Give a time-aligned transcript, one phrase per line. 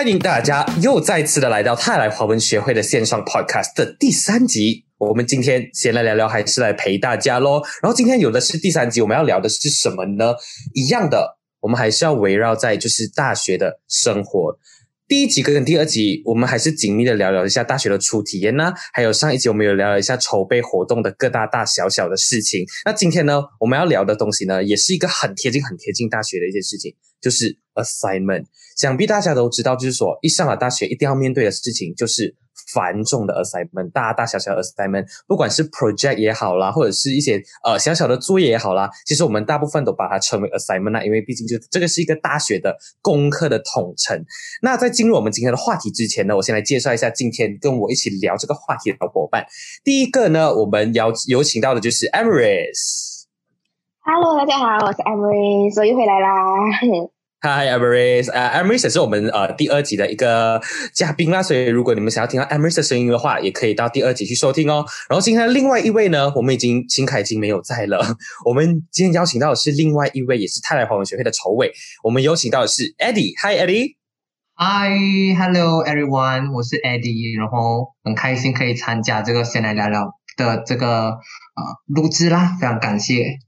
[0.00, 4.86] 欢迎大家又再次的来到泰来华文学会的线上 podcast 的第三集。
[4.96, 7.60] 我们今天先来聊聊，还是来陪大家喽。
[7.82, 10.32] 然后今天有的是第三集，我们要聊的是什么呢？
[10.72, 14.58] 一样的，我们还是要围绕在就是大学的生活。
[15.06, 18.72] 第一集跟第二集，我们还是紧密的聊聊一下大学的初体验呢。
[18.94, 22.64] 还有上一集我们有聊了一下筹备活动的各大大小小的事情。
[22.86, 28.46] 那今天呢，我们要聊的东西呢，也是一个很贴近、很贴近大学的一件事情，就是 assignment。
[28.76, 32.36] 想必大家都知道，就是说一上了大学，一定要面对的事情就是。
[32.74, 44.24] 繁重的 assignment，大大小小的 assignment，不管是 project 也好啦，或者是一些呃小小的作业也好啦，其实我们大部分都把它称为 assignment 啊，因为毕竟就这个是一个大学的功课的统称。
[44.62, 49.44] 那在进入我们今天的话题之前呢，我先来介绍一下今天跟我一起聊这个话题的小伙伴。
[49.82, 53.09] 第一个呢，我们邀有请到的就是 Emrys。
[54.12, 56.34] Hello，大家好，我是 Emrys，我又回来啦。
[57.42, 60.60] Hi, Emrys，呃，Emrys 是我们呃第二集的一个
[60.92, 64.84] 嘉宾啦，所以如果你们想要听到 Emrys 的声音的话，也可以到第二集去收听哦。
[65.08, 68.04] 然后今天另外一位呢，我们已经秦凯已经没有在了，
[68.44, 71.70] 我们今天邀请到的是另外一位，也是泰来华文学会的筹委，
[72.02, 73.32] 我们有请到的是 Eddie。
[73.40, 73.94] Hi, Eddie。
[74.56, 83.38] Hi, hello everyone，我是 Eddie，然后很开心可以参加这个先来聊聊的这个呃录制啦，非常感谢。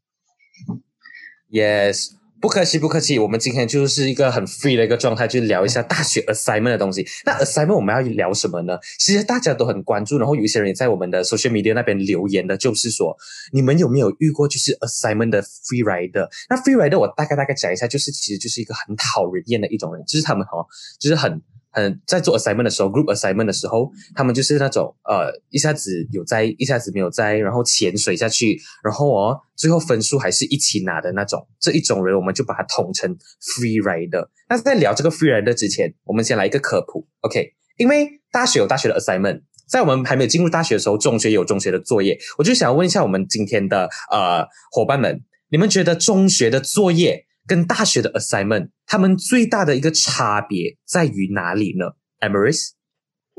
[1.52, 2.14] Yes。
[2.40, 3.20] 不客气，不客气。
[3.20, 7.06] 我们今天就是一个很 free 的一个状态，就聊一下大学 assignment 的东西。
[7.24, 8.76] 那 assignment 我们要聊什么呢？
[8.98, 13.16] 其实大家都很关注，然后有一些人也在我们的 social media 那边留言的，就是说
[13.52, 16.28] 你们有没有遇过就是 assignment 的 free rider？
[16.50, 20.66] 那 free rider 我大概大概讲一下，就是其实就是一个很讨人厌的一种人，就是他们哦，
[20.98, 21.40] 就是很。
[21.72, 31.48] 很在做 assignment 的时候，group assignment 的时候，他们就是那种呃，一下子有在，一下子没有在，然后潜水下去，然后哦，最后分数还是一起拿的那种。
[31.58, 34.28] 这一种人，我们就把它统称 free rider。
[34.48, 37.54] 那在聊这个 free rider 之前，我们先来一个科普，OK？
[37.78, 42.18] 因为大学有大学的 assignment，在我们还没有进入大学的时候，中学有中学的作业。
[42.36, 47.26] 我就想问一下我们今天的呃伙伴们，你们觉得中学的作业？
[47.44, 52.72] 跟大学的 assignment，他们最大的一个差别在于哪里呢？Emerys，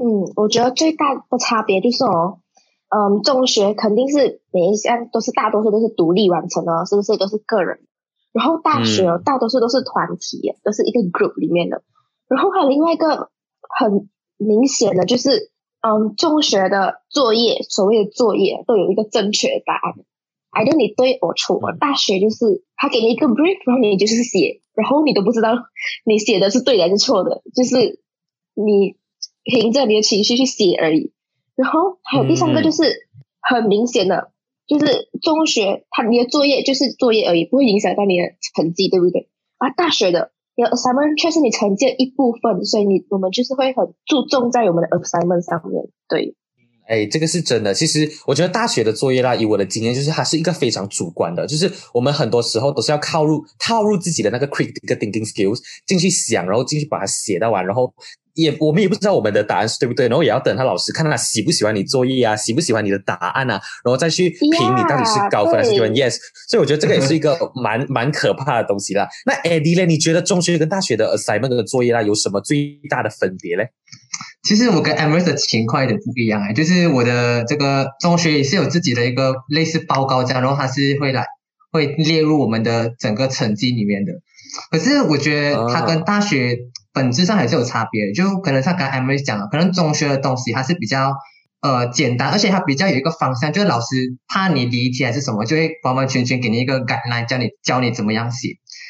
[0.01, 2.39] 嗯，我觉得最大的差别就是哦，
[2.89, 7.85] 嗯，中学肯定是每一项都是大多数都是独立完成的，是不是都是个人？
[8.31, 11.83] 然后大学大多数都是团体，都是一个 group 里面的。
[12.27, 13.29] 然后还有另外一个
[13.77, 19.93] 很明显的就是，嗯，中学的作业，所谓的作业都有一个正确的答案。
[20.53, 25.49] I don't 你对我错，大学就是他给你一个 brief，然后你就是写，然后你都不知道
[26.05, 27.99] 你写的是对还是错的，就是
[28.53, 28.95] 你
[29.43, 31.11] 凭着你的情绪去写而已。
[31.55, 32.83] 然后还有第三个就是
[33.41, 34.31] 很明显的，
[34.67, 38.23] 就是中学他你的作业就是作业而已，不会影响到你的
[38.55, 39.29] 成绩，对不对？
[39.57, 46.35] 啊，大学的 assignment 却是你成绩的一部分，所以你我们就是会很注重在我们的 assignment 上面，对。
[46.87, 47.73] 哎，这个是真的。
[47.73, 57.93] 其实我觉得大学的作业啦，以我的经验，就是它是一个非常主观的，就是我们很多时候都是要靠入套入自己的那个 critical thinking skills 进去想，然后进去把它写到完，然后
[58.33, 65.93] 也我们也不知道我们的答案是对不对，然后也要等他老师看他喜不喜欢你作业啊，喜不喜欢你的答案啊，然后再去评你到底是高分还是低分。
[65.93, 66.17] Yes，
[66.49, 69.07] 所以我觉得这个也是一个蛮蛮可怕的东西啦。
[69.25, 69.85] 那 Eddie 呢？
[69.85, 73.69] 你觉得中学跟大学的 assignment 的作业啦有什么最大的分别嘞？
[74.43, 81.25] 其实我跟 Emrys 的情况有点不一样哎，就是我的这个中学也是有自己的一个类似报告这样，然后它是会来
[81.71, 84.11] 会列入我们的整个成绩里面的。
[84.69, 86.57] 可是我觉得它跟大学
[86.93, 91.13] 本质上还是有差别，就可能像刚 Emrys 讲的，可能中学的东西它是比较
[91.61, 93.85] 呃简单，而且它比较有一个方向，就是老师
[94.27, 98.49] 怕你理解还是什么，就会完完全全给你一个指南教你教你怎么样写。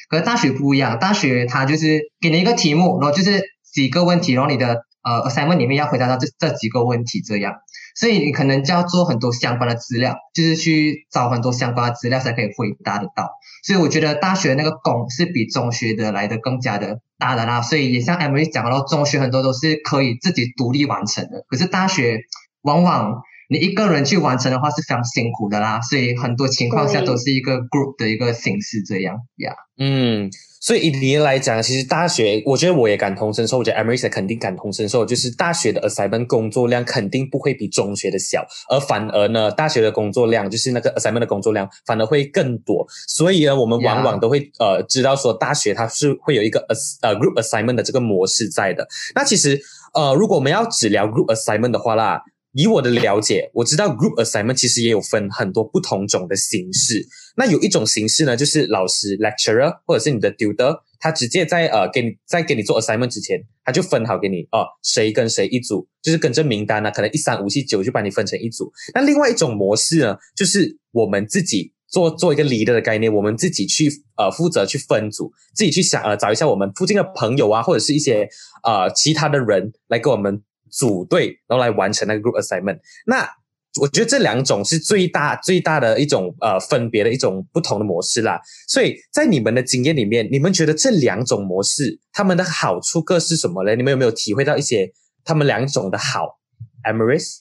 [0.09, 4.83] 可是大学不一样，大学它就是给你一个题目，然后就是几个问题，然后你的。
[5.03, 7.55] 呃，assignment 里面要回答到这这几个问题，这样，
[7.95, 13.29] 所以你可能就要做很多相关的资料，就是去找很多相关的资料才可以回答得到。
[13.65, 17.61] 所以我觉得大学那个功是比中学的来的更加的大的啦。
[17.61, 22.19] 所以也像 Emily 讲到，中学很多都是可以自己独立完成的，可是大学
[22.61, 23.21] 往往
[23.53, 25.79] 你一个人去完成的话是非常辛苦的啦。
[25.79, 29.53] 所以很多情况下都是一个 group 的一个形式这样呀。
[29.77, 30.29] 嗯。
[30.65, 33.57] 所以以你来讲，其实大学，我觉得我也感同身受。
[33.57, 42.87] 我觉得 Emrys 肯定感同身受，就是大学的 assignment 工作量肯定不会比中学的小，而反而呢，大学的工作量就是那个 assignment 的工作量反而会更多。
[43.09, 46.65] 所以呢，我们往往都会呃知道说，大学它是会有一个
[47.01, 48.87] 呃 group assignment 的这个模式在的。
[49.15, 49.59] 那其实
[49.93, 52.21] 呃，如果我们要只聊 group assignment 的话啦。
[52.53, 57.05] 以我的了解，我知道 group assignment 其实也有分很多不同种的形式。
[57.35, 68.71] 那有一种形式呢，就是老师 lecturer 或者是你的 tutor，他直接在呃给你在给你做 assignment 之前，他就分好给你哦，谁跟谁一组，就是跟着名单呢，可能一三五七九就把你分成一组。
[68.93, 78.29] 那另外一种模式呢，就是我们自己做做一个 leader 的概念，我们自己去呃负责去分组，自己去想呃找一下我们附近的朋友啊，或者是一些
[78.63, 80.43] 呃其他的人来跟我们
[80.73, 82.79] 组队，然后来完成那个 group assignment。
[83.05, 83.29] 那
[83.81, 88.39] 我觉得这两种是最大最大的一种呃分别的一种不同的模式啦。
[88.67, 93.75] 所以在你们的经验里面，你们觉得这两种模式他们的好处各是什么呢？
[93.75, 94.91] 你们有没有体会到一些
[95.23, 96.39] 他们两种的好
[96.83, 97.39] ？Amaris，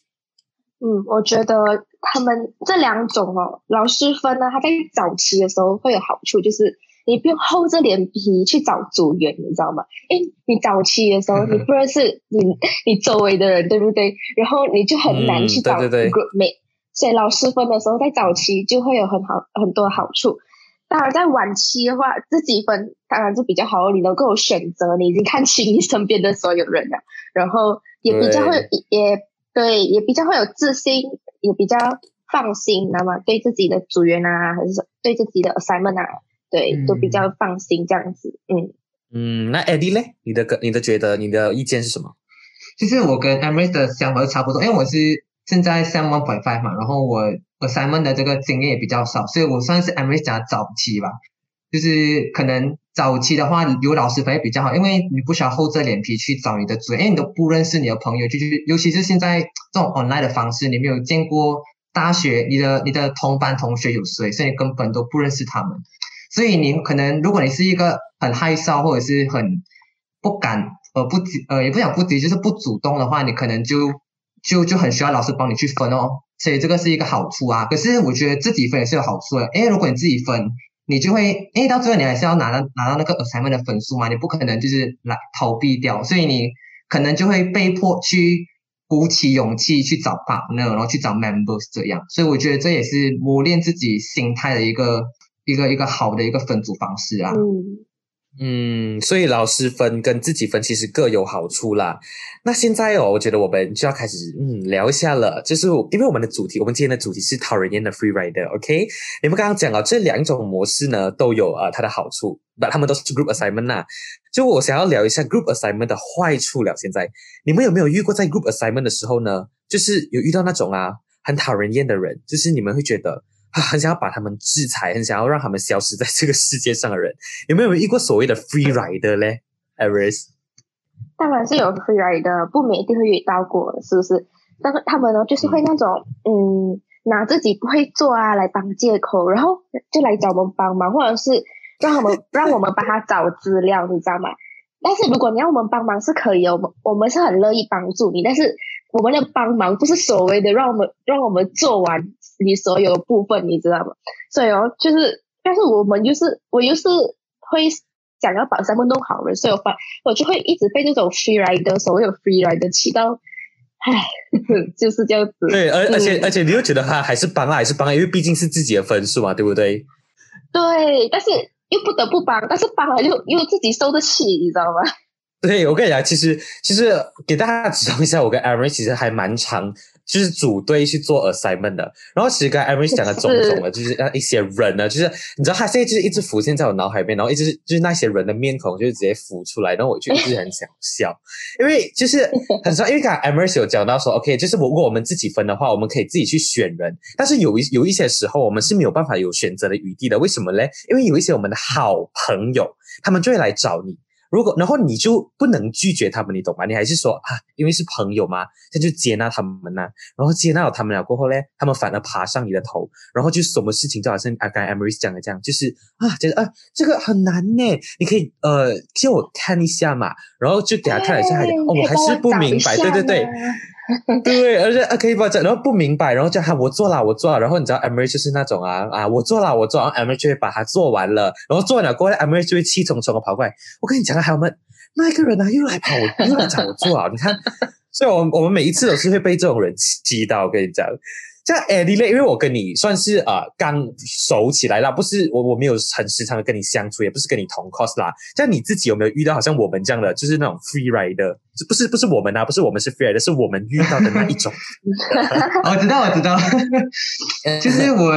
[0.81, 1.55] 嗯，我觉得
[2.01, 9.85] 他们这两种哦，老师分呢，他在早期的时候会有好处，就是你不用厚着脸皮去找组员，你知道吗？
[10.09, 12.39] 诶，你早期的时候你不认识你
[12.87, 14.17] 你周围的人，对不对？
[14.37, 15.75] 然后你就很难去找
[16.11, 16.59] group mate，
[16.93, 20.39] 所以老师分的时候在早期就会有很好很多好处。
[20.89, 26.99] 当然在晚期的话，自己分当然就比较好，你能够选择，你已经看清你身边的所有人了，
[27.33, 29.19] 然后也比较会也
[29.55, 31.03] 对，也比较会有自信，
[31.41, 31.79] 也比较
[32.31, 36.05] 放心，那么对自己的组员啊，还是对自己的 assignment 啊。
[36.53, 38.75] 对，都比较放心这样子，嗯
[39.15, 42.15] 嗯，那 Eddie 嘞，你的个你的觉得你的意见是什么？
[42.79, 47.23] 其实我跟 Emily 的想法差不多，因为我是现在 Point Five 嘛，然后我
[47.61, 51.09] assignment 的这个经验也比较少，所以我算是 Emily 讲早期吧，
[51.71, 61.63] 就是可能早期的话有老师反而比较好，因为你不需要厚着脸皮去找你的组员，因为你都不认识你的朋友，就是尤其是现在这种 online 的方式，你没有见过
[61.93, 65.79] 大学你的你的同班同学有谁，所以根本都不认识他们。
[66.35, 69.63] 所以你可能，如果你是一个很害臊或者是很
[70.23, 71.19] 不敢呃不
[71.49, 73.93] 呃也不想不急就是不主动的话，你可能就
[74.43, 76.09] 就就很需要老师帮你去分哦。
[76.39, 77.67] 所以这个是一个好处啊。
[77.67, 80.53] 可是我觉得自己分也是有好处的，因为如果你自己分，
[80.87, 86.49] 你就会因为到最后你还是要拿到拿到那个 assignment 的分数嘛，你不可能就是来逃避掉，所以你
[86.89, 88.47] 可能就会被迫去
[88.89, 92.01] 鼓起勇气去找 partner，然后去找 members 这样。
[92.09, 95.05] 所以我觉得这也是磨练自己心态的一个。
[95.45, 97.85] 一个一个好的一个分组方式啊，嗯
[98.41, 101.99] 嗯，所以老师分跟自己分其实各有好处啦。
[102.45, 108.87] 那现在哦，我觉得我们就要开始嗯聊一下了，就是因为我们的主题，我们今天的主题是讨人厌的 free rider，OK？
[109.23, 113.85] 你们刚刚讲了这两种模式呢，都有啊它的好处，那他们都是 group assignment 呐。
[114.33, 116.73] 就我想要聊一下 group assignment 的坏处了。
[116.77, 117.11] 现在
[117.45, 120.93] 你们有没有遇过在 group assignment 的时候呢，就是有遇到那种啊
[121.23, 123.25] 很讨人厌的人，就是你们会觉得。
[123.71, 127.13] 很想要把他们制裁，很想要让他们消失在这个世界上的人，
[127.49, 129.43] 有没有遇过所谓的 free rider 嘞
[129.77, 130.29] ？Aris，
[131.19, 134.27] 当然是有 free rider，不免一定会遇到过，是不是？
[134.63, 135.89] 但是他们呢，就是会那种，
[136.25, 139.59] 嗯，拿自己不会做啊来当借口，然后
[139.91, 141.31] 就来找我们帮忙，或者是
[141.79, 144.31] 让他们 让我们帮他找资料，你知道吗？
[144.81, 148.57] 但是如果你要我们帮忙是可以，我们我们是很乐意帮助你，但是
[148.93, 152.13] 我们的帮忙不是所谓的让我们让我们做完。
[152.45, 153.95] 你所有的部分，你知道吗？
[154.31, 156.89] 所以哦，就是，但是我们就是，我又是
[157.41, 157.69] 会
[158.21, 163.21] 想要把三分弄好了，所以我发，我就会一直被这种 free rider 所有 free rider 气到，
[163.79, 164.07] 唉，
[164.79, 165.35] 就是这样子。
[165.51, 169.85] 对，而而且而且，你又觉得他还是帮啊，还是帮，因为毕竟是自己的分数嘛，对不对？
[170.53, 171.31] 对，但是
[171.69, 174.83] 又不得不帮，但是帮了又又自己受得起，你知道吗？
[175.43, 176.95] 对，我跟你讲，其实其实
[177.27, 179.75] 给大家指导一下，我跟 Aaron 其实还蛮长。
[180.13, 191.19] 就是组队去做 assignment 的，然后其实刚才 Emily 讲的种种的，就是那一些人呢，就是你知道他现在就是一直浮现在我脑海里面，然后一直就是那些人的面孔就是直接浮出来，然后我就一直很想笑，
[191.61, 192.31] 因为就是
[192.63, 200.69] 很少，因为刚才 Emily 有讲到说，OK，就是如果我们自己分的话，我们可以自己去选人，但是有一有一些时候我们是没有办法有选择的余地的，为什么嘞？
[200.91, 201.95] 因为有一些我们的好
[202.27, 202.69] 朋友，
[203.03, 203.97] 他们就会来找你。
[204.33, 206.65] 如果然后你就不能拒绝他们，你懂吗？
[206.65, 209.83] 你还是说啊，因为是朋友嘛，那就接纳他们呐。
[210.17, 223.29] 然后接纳了他们了过后呢，他们反而爬上你的头，然后就什么事情就好像啊，刚才 Emery 讲的这样，就是啊，觉得啊，这个很难呢，你可以呃借我看一下嘛，然后就给他看了一下，哦，我还是不明白，对对对。
[224.25, 234.57] 对，而且，可以把这，然后不明白，然后叫他我做啦，我做了，然后你知道，M H 就是那种啊啊，我做啦，我做，然后 Emery 就会把它做完了，然后做完了过后，M H 就会气冲冲的跑过来，我跟你讲啊，还有们
[234.95, 235.97] 那一个人呢，又来跑，
[236.27, 237.37] 又来找我做啊，你看，
[237.91, 240.87] 所以，我我们每一次都是会被这种人气到，我跟你讲。
[241.45, 248.13] 像 Eddie 类，因为我跟你算是啊刚熟起来啦，不是我我没有很时常的跟你相处，也不是跟你同 cos 啦。
[248.37, 251.37] 像你自己有没有遇到好像我们这样的，就是那种 free rider，
[251.69, 254.53] 不是不是我们啊，不是我们是 free rider，是我们遇到的那一种。
[255.65, 256.39] 我知道我知道，
[257.61, 258.13] 就是我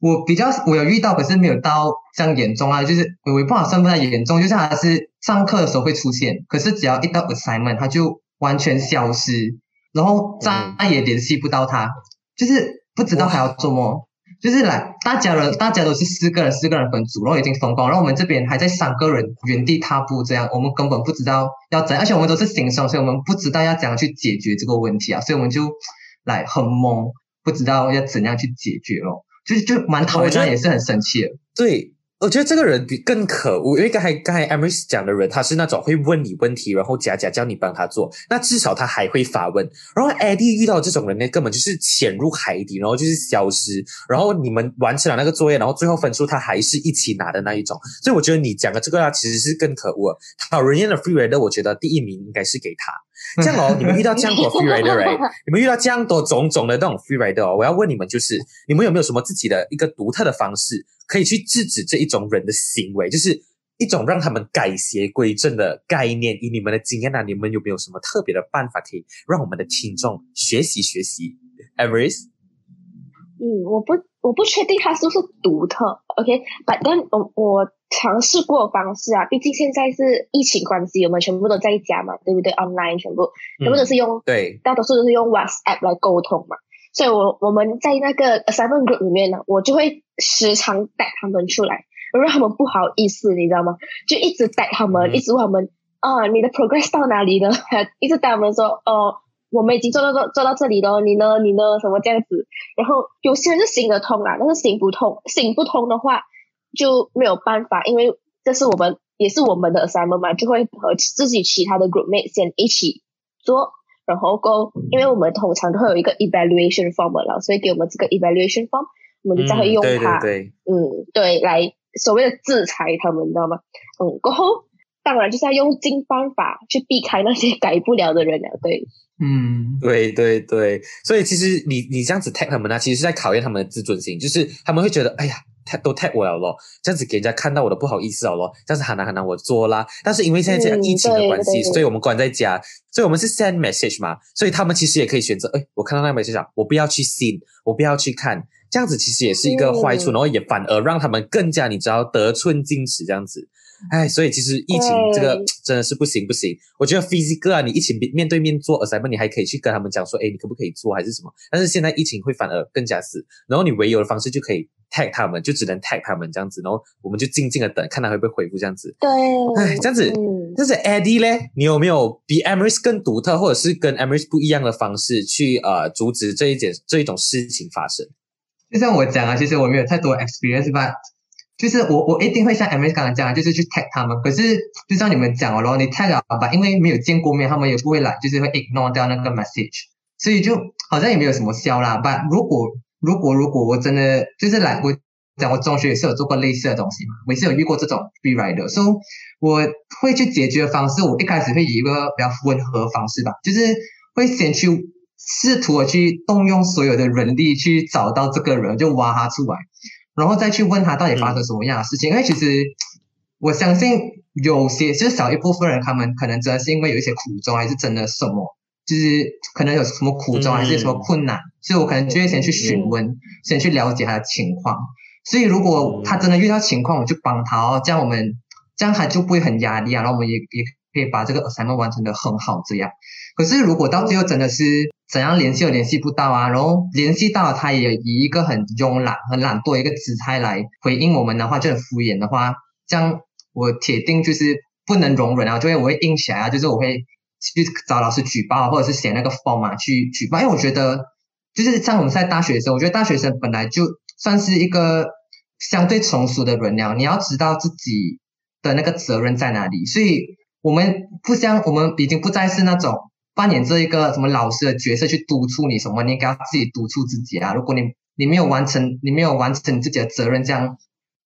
[0.00, 9.60] 我比较我有遇到，可是没有到这样严重啊，就是我也不好算不太严重，就是他是上课的时候会出现，可是只要一到 assignment，他就完全消失，
[9.92, 11.88] 然后再也联系不到他，
[12.36, 14.08] 就是不知道还要做么。
[14.40, 25.70] 就是来，大家人，大家都是四个人，四个人分组，然后已经分工，然后我们这边还在三个人原地踏步，这样我们根本不知道要怎样，而且我们都是新生，所以我们不知道要怎样去解决这个问题啊，所以我们就
[26.24, 27.12] 来很懵，
[27.44, 31.92] 不知道要怎样去解决咯，就是就蛮讨厌，也是很生气的，对。
[32.22, 39.68] 我觉得这个人比更可恶，因为刚才刚才 Emrys 讲的人，他是那种会问你问题，然后假假叫你帮他做，那至少他还会发问。
[39.96, 43.84] 然后 Eddie 遇到这种人呢，根本就是潜入海底，然后就是消失。
[44.08, 47.76] 然后你们完成了那个作业，然后最后分数他还是一起拿的那一种。
[48.04, 50.16] 所以我觉得你讲的这个啊，其实是更可恶。
[50.48, 52.92] 讨人厌的 free r a d e r 我觉得第一名应该是给他。
[53.42, 58.38] 这样哦，你们遇到这样多 Free Rider， 你们遇到这样多种种的那种 Free Rider 哦，我要问你们，就是
[58.68, 60.86] 你们有没有什么自己的一个独特的方式？
[61.06, 63.38] 可以去制止这一种人的行为，就是
[63.76, 66.38] 一种让他们改邪归正的概念。
[66.40, 71.36] 以你们的经验呢，你们有没有什么特别的办法可以让我们的听众学习学习
[71.76, 72.28] e v e r y s
[73.38, 76.00] 嗯，我不我不确定它是不是独特。
[76.16, 86.56] OK，but then 我我尝试过方式啊，毕竟现在是疫情关系，我们全部都在家嘛，对不对？Online 全部全部都是用对，大多数都是用 WhatsApp 来沟通嘛。
[86.94, 93.76] 所以，我我们在那个 assignment group 里面呢，我就会时常带他们出来，让他们不好意思，你知道吗？
[94.06, 97.50] 就一直带他们，一直问他们啊，你的 progress 到哪里了？
[97.98, 99.16] 一直带他们说，哦，
[99.52, 101.38] 我们已经做到做做到这里了，你呢？
[101.38, 101.78] 你呢？
[101.80, 102.48] 什么这样子？
[102.76, 106.22] 然后有些人是行得通啊，但是行不通，行不通的话
[106.76, 113.02] 就没有办法，因为这是我们也是我们的 assignment 嘛，就会和自己其他的 group mate 先一起
[113.44, 113.70] 做。
[114.04, 118.86] 然后够，因为我们通常都会有一个 evaluation form 了，所以给我们这个 evaluation form，
[119.22, 120.18] 我们就再会用它，
[120.66, 123.60] 嗯，对，来所谓的制裁他们，你知道吗？
[124.02, 124.64] 嗯，过后
[125.04, 128.88] 当然就是要用尽办法去避开那些改不了的人了，对，
[129.22, 135.36] 嗯，对对对，所以其实你你这样子 tag 他们呢，其实是在考验他们的自尊心，就是他们会觉得，哎呀。
[135.64, 139.86] 太都太我了咯，这样子给人家看到我的不好意思了咯，这样子很难很难我做啦。
[140.02, 142.60] 但是因为现在这样疫情的关系，所以我们关在家，
[142.90, 153.48] 所以我们是 send message 嘛，所以他们其实也可以选择，哎，我看到那个 message，我不要去 see，我不要去看，这样子其实也是一个坏处，然后也反而让他们更加你知道得寸进尺这样子。
[153.90, 156.56] 哎，所以其实疫情这个真的是不行不行。
[156.78, 161.32] 我觉得 physical 啊，你一起面面对面做 assignment，你还可以去跟他们讲说，哎，你可不可以做还是什么？
[161.50, 168.94] 但是现在疫情会反而更加死，然后你唯有的方式就可以 tag 他们，就只能 tag 他们这样子，然后我们就静静的等，看他会不会回复这样子。
[169.00, 169.10] 对，
[169.58, 170.12] 哎，这样子，
[170.56, 178.06] 但是 Eddie 咧，你有没有比 Emrys 更独特，或者是跟 Emrys 不一样的方式去呃阻止这一件这一种事情发生？
[178.72, 180.92] 就像我讲啊，其实我没有太多 experience，吧。
[181.62, 184.20] 就是我我一定会像 M S 刚刚讲，就是去 tag 他们。
[184.20, 189.84] 可是就像你们讲哦，然后你 tag 了吧，因为没有见过面，他们也不会来，就是会 ignore 掉那个 message，
[190.18, 190.56] 所以就
[190.90, 192.00] 好像也没有什么效啦。
[192.02, 194.92] 但如果如果如果我真的就是来，我
[195.36, 198.86] 讲我中学也是有做过类似的东西嘛，我也是有遇过这种 free rider，所以
[199.38, 199.60] 我
[200.00, 201.04] 会去解决方式。
[201.04, 203.60] 我一开始会以一个比较温和方式吧，就是
[204.16, 204.66] 会先去
[205.16, 209.58] 试图去动用所有的人力去找到这个人，就挖他出来。
[210.14, 212.64] 然后再去问他到底发生什么样的事情，因为其实
[213.38, 214.00] 我相信
[214.34, 224.76] 有些就是少一部分人，他们可能真的是因为有一些苦衷，还是真的什么，就是可能有什么苦衷，还是什么困难，所以我可能就会先去询问，先去了解他的情况。
[225.24, 228.34] 所以如果他真的遇到情况，我就帮他哦，这样我们
[228.76, 232.90] 这样他就不会很压力啊，然后我们也也可以把这个 assignment 完成的很好这样。
[233.36, 234.64] 可是如果到最后真的是，
[235.12, 242.54] 怎样联系都联系不到啊，然后联系到他也以一个很慵懒、很懒惰一个姿态来回应我们的话，就很敷衍的话，
[242.86, 243.20] 这样
[243.52, 251.04] 我铁定就是不能容忍啊，就会我会硬起来啊，就是我会去找老师举报，或者是写那个 form 啊去举报，因为我觉得
[251.52, 253.84] 就是像我们在大学生，我觉得大学生本来就
[254.16, 255.10] 算是一个
[255.58, 258.18] 相对成熟的人了，你要知道自己
[258.62, 260.22] 的那个责任在哪里，所以
[260.62, 262.94] 我们不像我们已经不再是那种。
[263.34, 266.02] 扮演这一个什么老师的角色去督促你什么？
[266.02, 267.54] 你应该要自己督促自己啊！
[267.54, 267.82] 如果你
[268.16, 270.76] 你没有完成，你没有完成你自己的责任，这样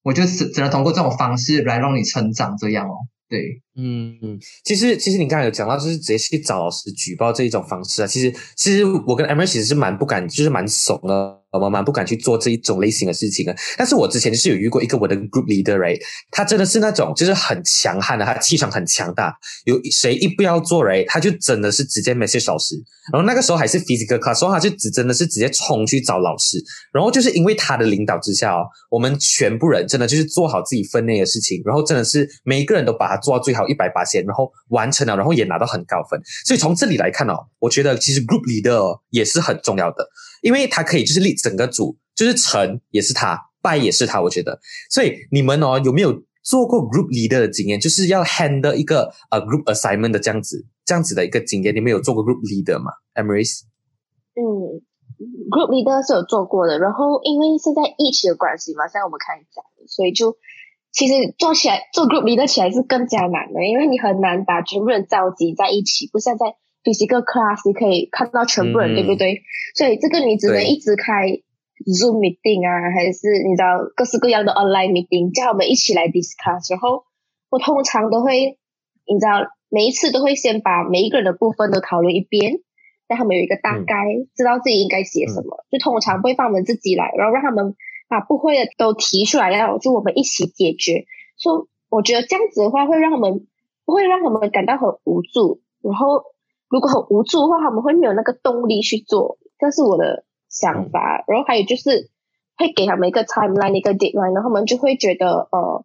[0.03, 2.95] 我就只只能通过这种方式来让你成长，这样哦。
[3.29, 8.07] 对，嗯，其实其实你刚才有讲到，就是直接去找老师举报这一种方式啊。
[8.07, 11.43] 其实其实我跟 M R 其实是蛮不敢，就是蛮怂的。
[11.53, 13.57] 我蛮不敢去做这一种类型的事情啊。
[13.79, 15.99] 但是我之前就是有遇过一个我的 group leader 哎
[16.31, 19.35] 他真的是那种就是很强悍的，他气场很强大。
[19.65, 22.75] 有谁一不要做嘞他就真的是直接 message 老师。
[23.13, 26.59] 然后那个时候还是 physical class，所以他就只真的是直接冲去找老师。
[26.93, 36.21] 然后就是因为他的领导之下哦，我们全部人真的就是做好自己分内的事情，然后真的是每一个人都把它做到最好一百八千，然后完成了，然后也拿到很高分。
[36.45, 40.09] 所以从这里来看哦，我觉得其实 group leader 也是很重要的。
[40.43, 44.21] 因为他可以就是立整个组，就是成也是他，败也是他。
[44.21, 47.81] 我觉得，所以你们哦有没有做过 group leader 的经验？
[47.81, 53.63] 就是要 handle 一个呃 group assignment 的这样子这样子的一个经验，你们有做过 group leader 吗？Emrys？
[54.35, 54.43] 嗯
[55.51, 56.79] ，group leader 是有做过的。
[56.79, 60.37] 然后因为现在疫情的关系嘛，像我们开始讲，所以就
[60.93, 66.57] 其实做起来做 group leader 起来是更加难的，因为你很难把全部人召集在一起，不像在。
[66.87, 69.43] Physical class 你可以看到全部人，对不对？
[69.75, 71.27] 所以这个你只能一直开
[71.83, 76.71] Zoom meeting 啊，还是你知道各式各样的 online meeting，叫我们一起来 discuss。
[76.71, 77.03] 然后
[77.51, 78.57] 我通常都会，
[79.05, 82.63] 你知道每一次都会先把每一个人的部分都讨论一遍，
[83.09, 85.67] 让他们有一个大概，知道自己应该写什么。
[85.69, 87.75] 就通常会放我们自己来，然后让他们
[88.09, 91.05] 把不会的都提出来，然后就我们一起解决。
[91.37, 93.45] 说我觉得这样子的话，会让我们
[93.85, 96.23] 不会让他们感到很无助，然后。
[96.69, 101.25] 如果很无助的话，他们会没有那个动力去做，这是我的想法。
[101.29, 102.11] 然后还有就是
[102.57, 105.85] 会给他们一个 timeline，一个 deadline，然后他们就会觉得，呃，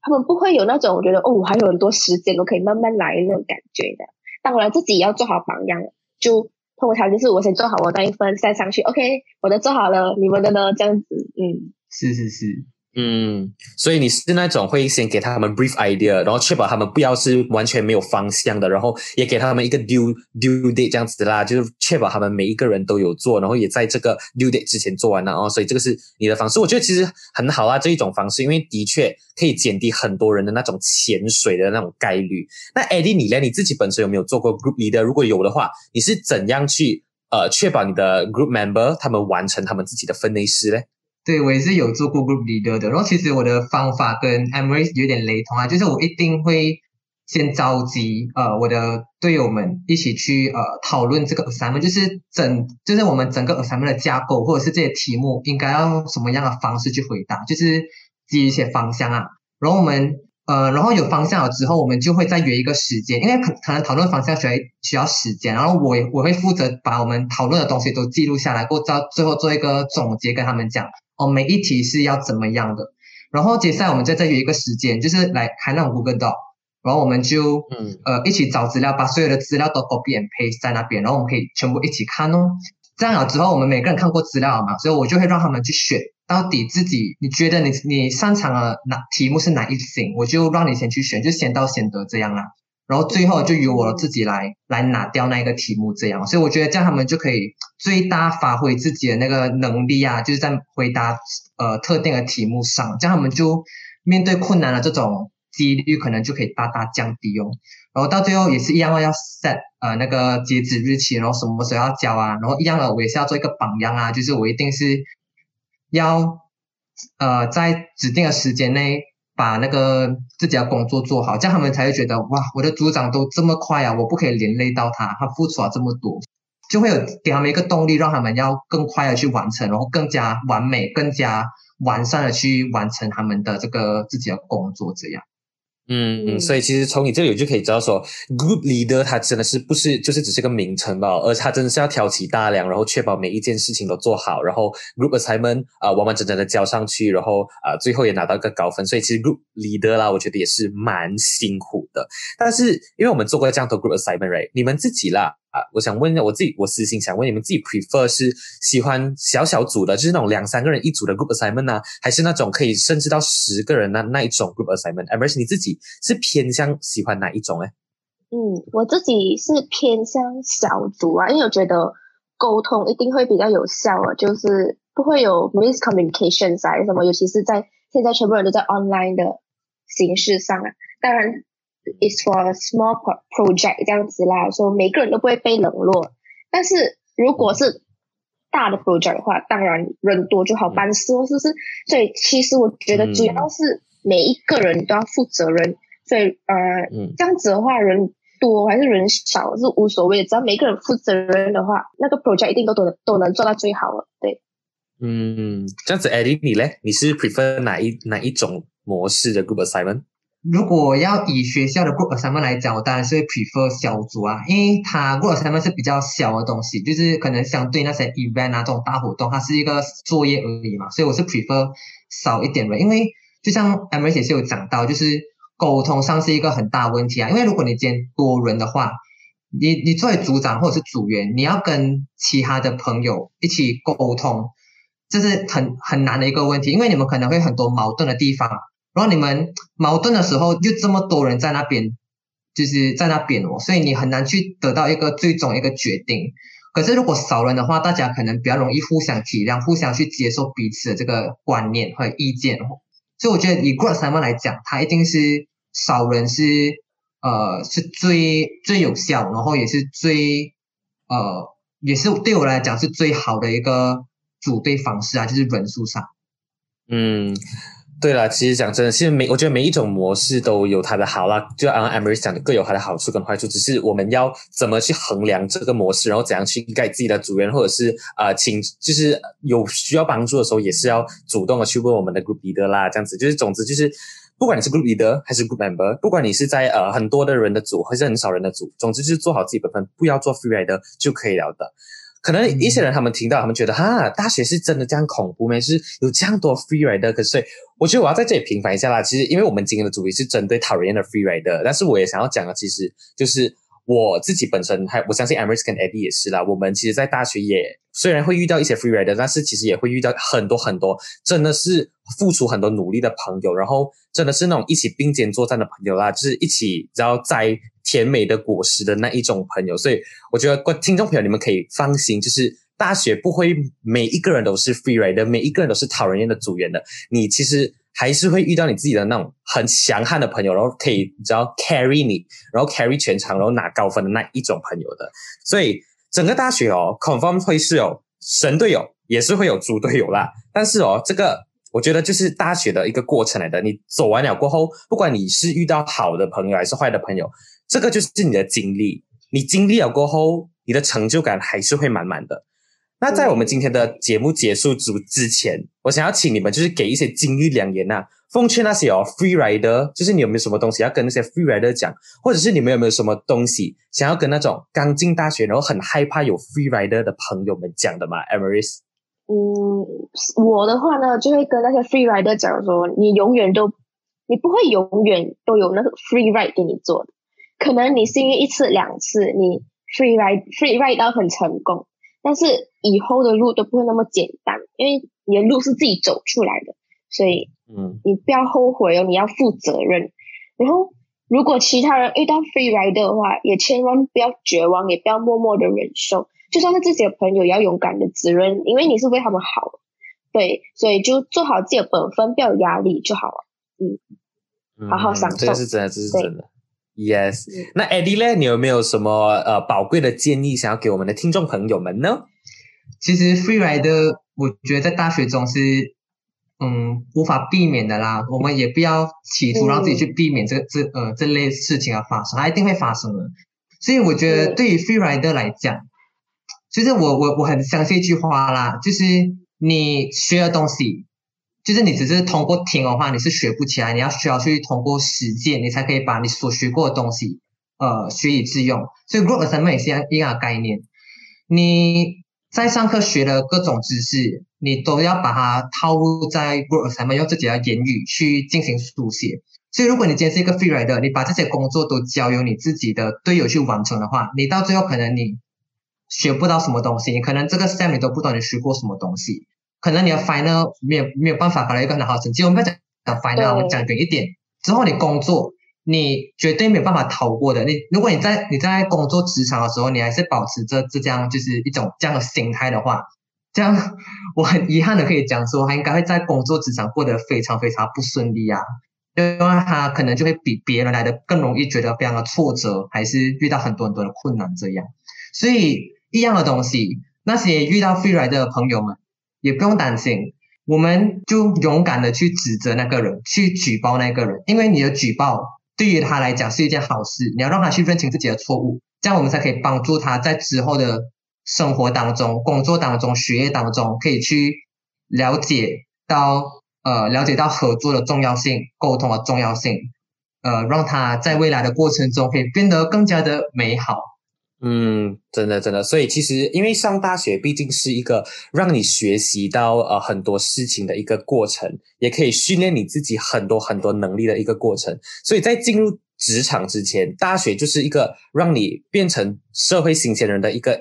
[0.00, 4.04] 他们不会有那种觉得，哦，我还有很多时间，我可以慢慢来那种感觉的。
[4.42, 5.82] 当然自己也要做好榜样，
[6.18, 10.72] 就通常就是我先做好我那一份塞上去，OK，我的做好了，你们的呢？
[10.72, 12.64] 这样子，嗯，是是是。
[12.94, 25.48] 嗯，所以你是那种会先给他们 brief idea，然后确保他们不要是完全没有方向的，然后也给他们一个 due due date 这样子的啦，就是确保他们每一个人都有做，然后也在这个 due date 之前做完了哦。
[25.48, 32.46] 所以这个是你的方式，我觉得其实很好啊，这一种方式，因为的确可以减低很多人的那种潜水的那种概率。
[32.74, 33.40] 那 Eddie 你呢？
[33.40, 35.00] 你自己本身有没有做过 group leader？
[35.00, 40.78] 如果有的话，你是怎样去呃确保你的 group member 他们完成他们自己的分内事呢？
[41.24, 42.90] 对，我也是有做过 group leader 的。
[42.90, 46.80] 然后其实我的方法跟 Emily 有点雷同啊，就是我一定会
[47.28, 57.84] 先召集呃我的队友们一起去呃讨论这个 assignment，就是整就是我们整个 assignment 的架构，或者是这些题目应该要用什么样的方式去回答，就是
[58.26, 59.22] 基于一些方向啊。
[59.60, 70.84] 然后我们呃然后有方向了之后，我们就会再约一个时间，因为可可能讨论方向需要需要时间，然后我我会负责把我们讨论的东西都记录下来，过到最后做一个总结，跟他们讲。
[71.22, 72.92] 哦，每一题是要怎么样的？
[73.30, 76.34] 然后接下来我们再再有一个时间，就是来开那种 Google Doc，
[76.82, 82.50] 然后我们就嗯呃一起找资料，把所有的资料都 copy and paste 在那边，然后我们可以全部一起看哦。
[82.96, 92.44] 这样了之后，我们每个人看过资料了嘛，所以我就会让他们去选，到底自己你觉得你你擅长的哪题目是哪一型，我就让你先去选，就先到先得这样啦。
[92.92, 101.16] 然后最后就由我自己来来拿掉那个题目，这样，所以我觉得这样他们就可以最大发挥自己的那个能力啊，就是在回答
[101.56, 103.64] 呃特定的题目上，这样他们就
[104.02, 107.48] 面对困难的这种几率可能就可以大大降低哦。
[107.94, 115.02] 然后到最后也是一样，要 set 呃那个截止日期，然后什么时候要交啊，然后一样的我也是要做一个榜样啊，就是我一定是
[115.88, 116.40] 要
[117.16, 119.00] 呃在指定的时间内。
[119.42, 126.20] 把那个自己的工作做好，这样他们才会觉得哇，我的组长都这么快啊，我不可以连累到他，他付出了这么多，
[126.70, 131.46] 就会有给他们一个动力，让他们要更快的去完成，然后更加完美、更加
[131.84, 135.24] 完善的去完成他们的这个自己的工作，这样。
[135.88, 138.00] 嗯，所以其实从你这里就可以知道说
[138.38, 148.86] ，group leader 他真的是不是就是只是个名称吧，而他真的是要挑起大梁，然后确保每一件事情都做好，然后 group assignment 啊完完整整的交上去，然后啊最后也拿到一个高分。
[148.86, 152.06] 所以其实 group leader 啦，我觉得也是蛮辛苦的。
[152.38, 155.34] 但是因为我们做过这样的 group assignment，你们自己啦。
[155.52, 165.06] 啊，我想问一下我自己，我私心想问你们自己，prefer 是喜欢小小组的，就是那种两三个人一组的 group assignment 呢，还是那种可以甚至到十个人的那一种 group assignment？
[165.20, 167.66] 还是你自己是偏向喜欢哪一种呢？
[168.30, 171.92] 嗯，我自己是偏向小组啊，因为我觉得
[172.38, 179.38] 沟通一定会比较有效啊，就是不会有 miscommunication 啊什么，尤其是在现在全部人都在 online 的
[179.86, 181.44] 形式上啊，当然。
[182.00, 182.96] Is for a small
[183.30, 186.12] project 这样子啦，说每个人都不会被冷落。
[186.50, 187.82] 但是如果是
[188.50, 191.54] 大的 project 的话，当然人多就好办事哦，是不是？
[191.86, 195.76] 所以其实我觉得主要是每一个人都要负责任。
[196.04, 204.08] 所以呃，这样子的话，人多还是人少是无所谓，只要每个人负责任的话，那个 project 一定都都能都能做到最好了。
[204.20, 204.42] 对。
[205.00, 206.78] 嗯，这样子，Eddie 你嘞？
[206.82, 210.02] 你是 prefer 哪一哪一种模式的 group assignment？
[210.42, 221.70] 如果要以学校的 group assignment 来讲，我当然是会 prefer 小组啊，因为它 group assignment 是比较小的东西，就是可能相对那些 event 啊这种大活动，它是一个作业而已嘛，所以我是 prefer
[222.10, 225.20] 少一点的，因为就像 M 也是有讲到，就是
[225.56, 228.92] 沟通上是一个很大问题啊，因为如果你今天多人的话。
[229.54, 234.46] 你你作为组长或者是组员，你要跟其他的朋友一起沟通，
[235.10, 238.48] 这是很很难的一个问题，因为你们可能会很多矛盾的地方，
[238.94, 241.96] 然后你们矛盾的时候就这么多人在那边，
[242.54, 246.32] 就是在那边哦，所以你很难去得到一个最终一个决定。
[246.72, 252.80] 可是如果少人的话，大家可能比较容易互相体谅，互相去接受彼此的这个观念和意见哦。
[253.18, 256.44] 所以我觉得以 Group Seven 来讲，它一定是少人是。
[257.24, 260.54] 呃，是最最有效，然后也是最
[261.06, 264.06] 呃，也是对我来讲是最好的一个
[264.40, 266.02] 组队方式啊，就是人数上。
[266.88, 267.32] 嗯，
[268.02, 283.90] 对了，其实讲真的，其实每我觉得每一种模式都有它的好啦，就按 Emery 讲的，各有它的好处跟坏处，只是我们要怎么去衡量这个模式，然后怎样去盖自己的组员，或者是呃，请就是有需要帮助的时候，也是要主动的去问我们的 group leader 啦，这样子，就是总之就是。
[284.38, 291.72] 不管你是 group leader 还是 group member，不管你是在呃很多的人的组还是很少人的组，总之就是做好自己本分，不要做 free rider 就可以了的。
[292.22, 295.60] 可能一些人他们听到，他们觉得哈，大学是真的这样恐怖吗？
[295.60, 297.12] 是有这样多 free rider？
[297.12, 297.44] 可是
[297.78, 299.02] 我觉得我要在这里平反一下啦。
[299.02, 303.56] 其实因为我们今天的主题是针对讨厌的 free rider，但是我也想要讲的，其实就是。
[303.84, 306.42] 我自己本身还我相信 American Eddie 也是啦。
[306.42, 319.76] 我们其实，在大学也虽然会遇到一些 free rider，但是其实也会遇到很多很多真的是付出很多努力的朋友，然后真的是那种一起并肩作战的朋友啦，就是一起然后摘甜美的果实的那一种朋友。
[319.76, 326.82] 所以我觉得，听众朋友你们可以放心，就是大学不会每一个人都是 free rider，每一个人都是讨人厌的组员的。
[327.10, 327.74] 你其实。
[327.94, 335.10] 还是会遇到你自己的那种很强悍的朋友，然后可以只要 carry 你，然后 carry 全场，然后拿高分的那一种朋友的。
[335.44, 340.32] 所以整个大学哦，confirm 会是有神队友，也是会有猪队友啦。
[340.52, 343.60] 但是哦，这个我觉得就是大学的一个过程来的。
[343.62, 347.30] 你走完了过后，不管你是遇到好的朋友还是坏的朋友，
[347.68, 349.04] 这个就是你的经历。
[349.32, 352.44] 你经历了过后，你的成就感还是会满满的。
[353.02, 368.62] 那在我们今天的节目结束之之前，我想要请你们就是给一些金玉良言呐，奉劝那些哦 free rider，就是你有没有什么东西要跟那些 free rider 讲，或者是你们有没有什么东西想要跟那种刚进大学然后很害怕有 free rider 的朋友们讲的吗？Emery，
[369.26, 369.34] 嗯，
[370.44, 373.66] 我的话呢，就会跟那些 free rider 讲说，你永远都，
[374.28, 377.12] 你不会永远都有那个 free ride 给你做的，
[377.58, 379.58] 可能你幸运一次两次，你
[379.98, 381.88] free ride free ride 到很成功。
[382.22, 382.46] 但是
[382.80, 386.74] 以后的路都不会那么简单，因为你的路是自己走出来的，
[387.10, 390.12] 所以，嗯，你不要后悔哦，你要负责任。
[390.56, 390.92] 然后，
[391.28, 399.80] 如果其他人遇到 free ride 的话，也千万不要绝望，也不要默默的忍受，就算是自己的朋友，也要勇敢的指认，因为你是为他们好。
[400.32, 403.44] 对，所以就做好自己的本分，不要有压力就好了。
[403.78, 406.48] 嗯，好好享受，这是真的，这是真的。
[406.94, 408.34] Yes，那 Eddie 呢？
[408.34, 412.24] 你有没有什么呃宝贵的建议想要给我们的听众朋友们呢？
[413.00, 415.94] 其实 free rider，我觉得在大学中是
[416.58, 418.26] 嗯无法避免的啦。
[418.30, 423.30] 我们也不要企图让自己去避免这这呃这类事情的发生，它一定会发生的。
[423.80, 425.80] 所以我觉得对于 free rider 来讲，
[426.70, 429.02] 其实我我我很相信一句话啦，就是
[429.56, 431.06] 你学的东西。
[431.64, 433.92] 就是你只是通过听的话，你是学不起来。
[433.92, 437.38] 你要需要去通过实践，你才可以把你所学过的东西，
[437.78, 438.80] 呃，学以致用。
[439.06, 440.80] 所以 group assignment 也是一样的概念。
[441.46, 449.42] 你在上课学的各种知识，你都要把它套入在 group assignment，用自己的言语去进行书写。
[449.70, 455.38] 所以，如果你今天是一个 free rider，你把这些工作都交由你自己的队友去完成的话，你到最后可能你
[456.08, 459.46] 学不到什么东西，你可能这个 sem 你都不懂你学过什么东西。
[459.82, 462.44] 可能你的 final 没有没有办法考到一个很好成绩。
[462.44, 464.28] 我们要讲讲 final，我们讲远一点。
[464.62, 467.64] 之后你工作，你绝对没有办法逃过的。
[467.64, 473.02] 你如果你在你在工作职场的时候，你还是保持着这样就是一种这样的心态的话，
[473.52, 473.96] 这样
[474.36, 478.60] 我很遗憾的可以讲说，他应该会在工作职场过得非常非常不顺利啊，
[479.16, 484.86] 因为他可能就会比别人来的更容易觉得非常的挫折，还是遇到很多很多的困难这样。
[485.34, 485.80] 所以
[486.12, 488.96] 一样的东西，那些遇到 free ride 的朋友们。
[489.42, 490.32] 也不用担心，
[490.64, 495.42] 我们就勇敢的去指责那个人，去举报那个人，因为你的举报
[495.76, 497.24] 对于他来讲是一件好事。
[497.36, 501.00] 你要让他去认清自己的错误，这样我们才可以帮助他在之后的
[501.44, 504.54] 生活当中、工作当中、学业当中，可以去
[505.08, 506.44] 了解到
[506.84, 509.76] 呃了解到合作的重要性、沟通的重要性，
[510.42, 514.11] 呃，让他在未来的过程中可以变得更加的美好。
[514.64, 524.96] 嗯，真的真的，所以其实因为上大学毕竟是一个让你学习到呃很多事情的一个过程，也可以训练你自己很多很多能力的一个过程。
[525.24, 530.78] 所以在进入职场之前，大学就是一个让你变成社会新鲜人的一个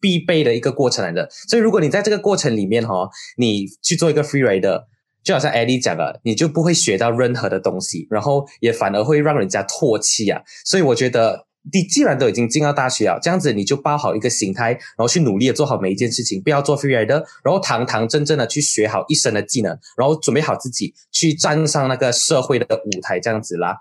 [0.00, 1.28] 必备的一个过程来的。
[1.48, 4.86] 所以如果你在这个过程里面哈，你去做一个 free rider，
[5.22, 10.42] 就好像 Eddie 讲的，你就不会学到任何的东西，然后也反而会让人家唾弃啊。
[10.64, 11.46] 所以我觉得。
[11.72, 23.76] 你既然都已经进到大学了，这样子你就抱好一个心态，然后去努力的做好每一件事情，不要做 free rider，然后堂堂正正的去学好一身的技能，然后准备好自己去站上那个社会的舞台，这样子啦。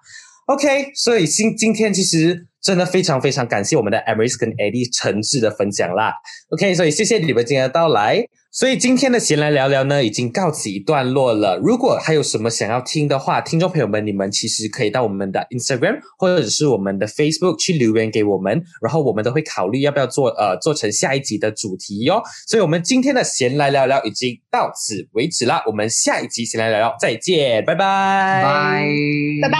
[0.49, 6.11] OK，所以今今天其实真的非常非常感谢我们的 Emrys 跟 Eddie 诚挚的分享啦。
[6.49, 8.25] OK，所以谢谢你们今天的到来。
[8.51, 11.59] 所以今天的闲来聊聊呢，已经告此一段落了。
[11.59, 22.23] 如果还有什么想要听的话，听众朋友们，你们其实可以到我们的 Instagram 或者是我们的 Facebook 去留言给我们，然后我们都会考虑要不要做呃做成下一集的主题哟。
[22.47, 28.43] 所以我们今天的闲来聊聊已经到此为止啦，我们下一集闲来聊聊再见，拜拜，
[29.43, 29.59] 拜拜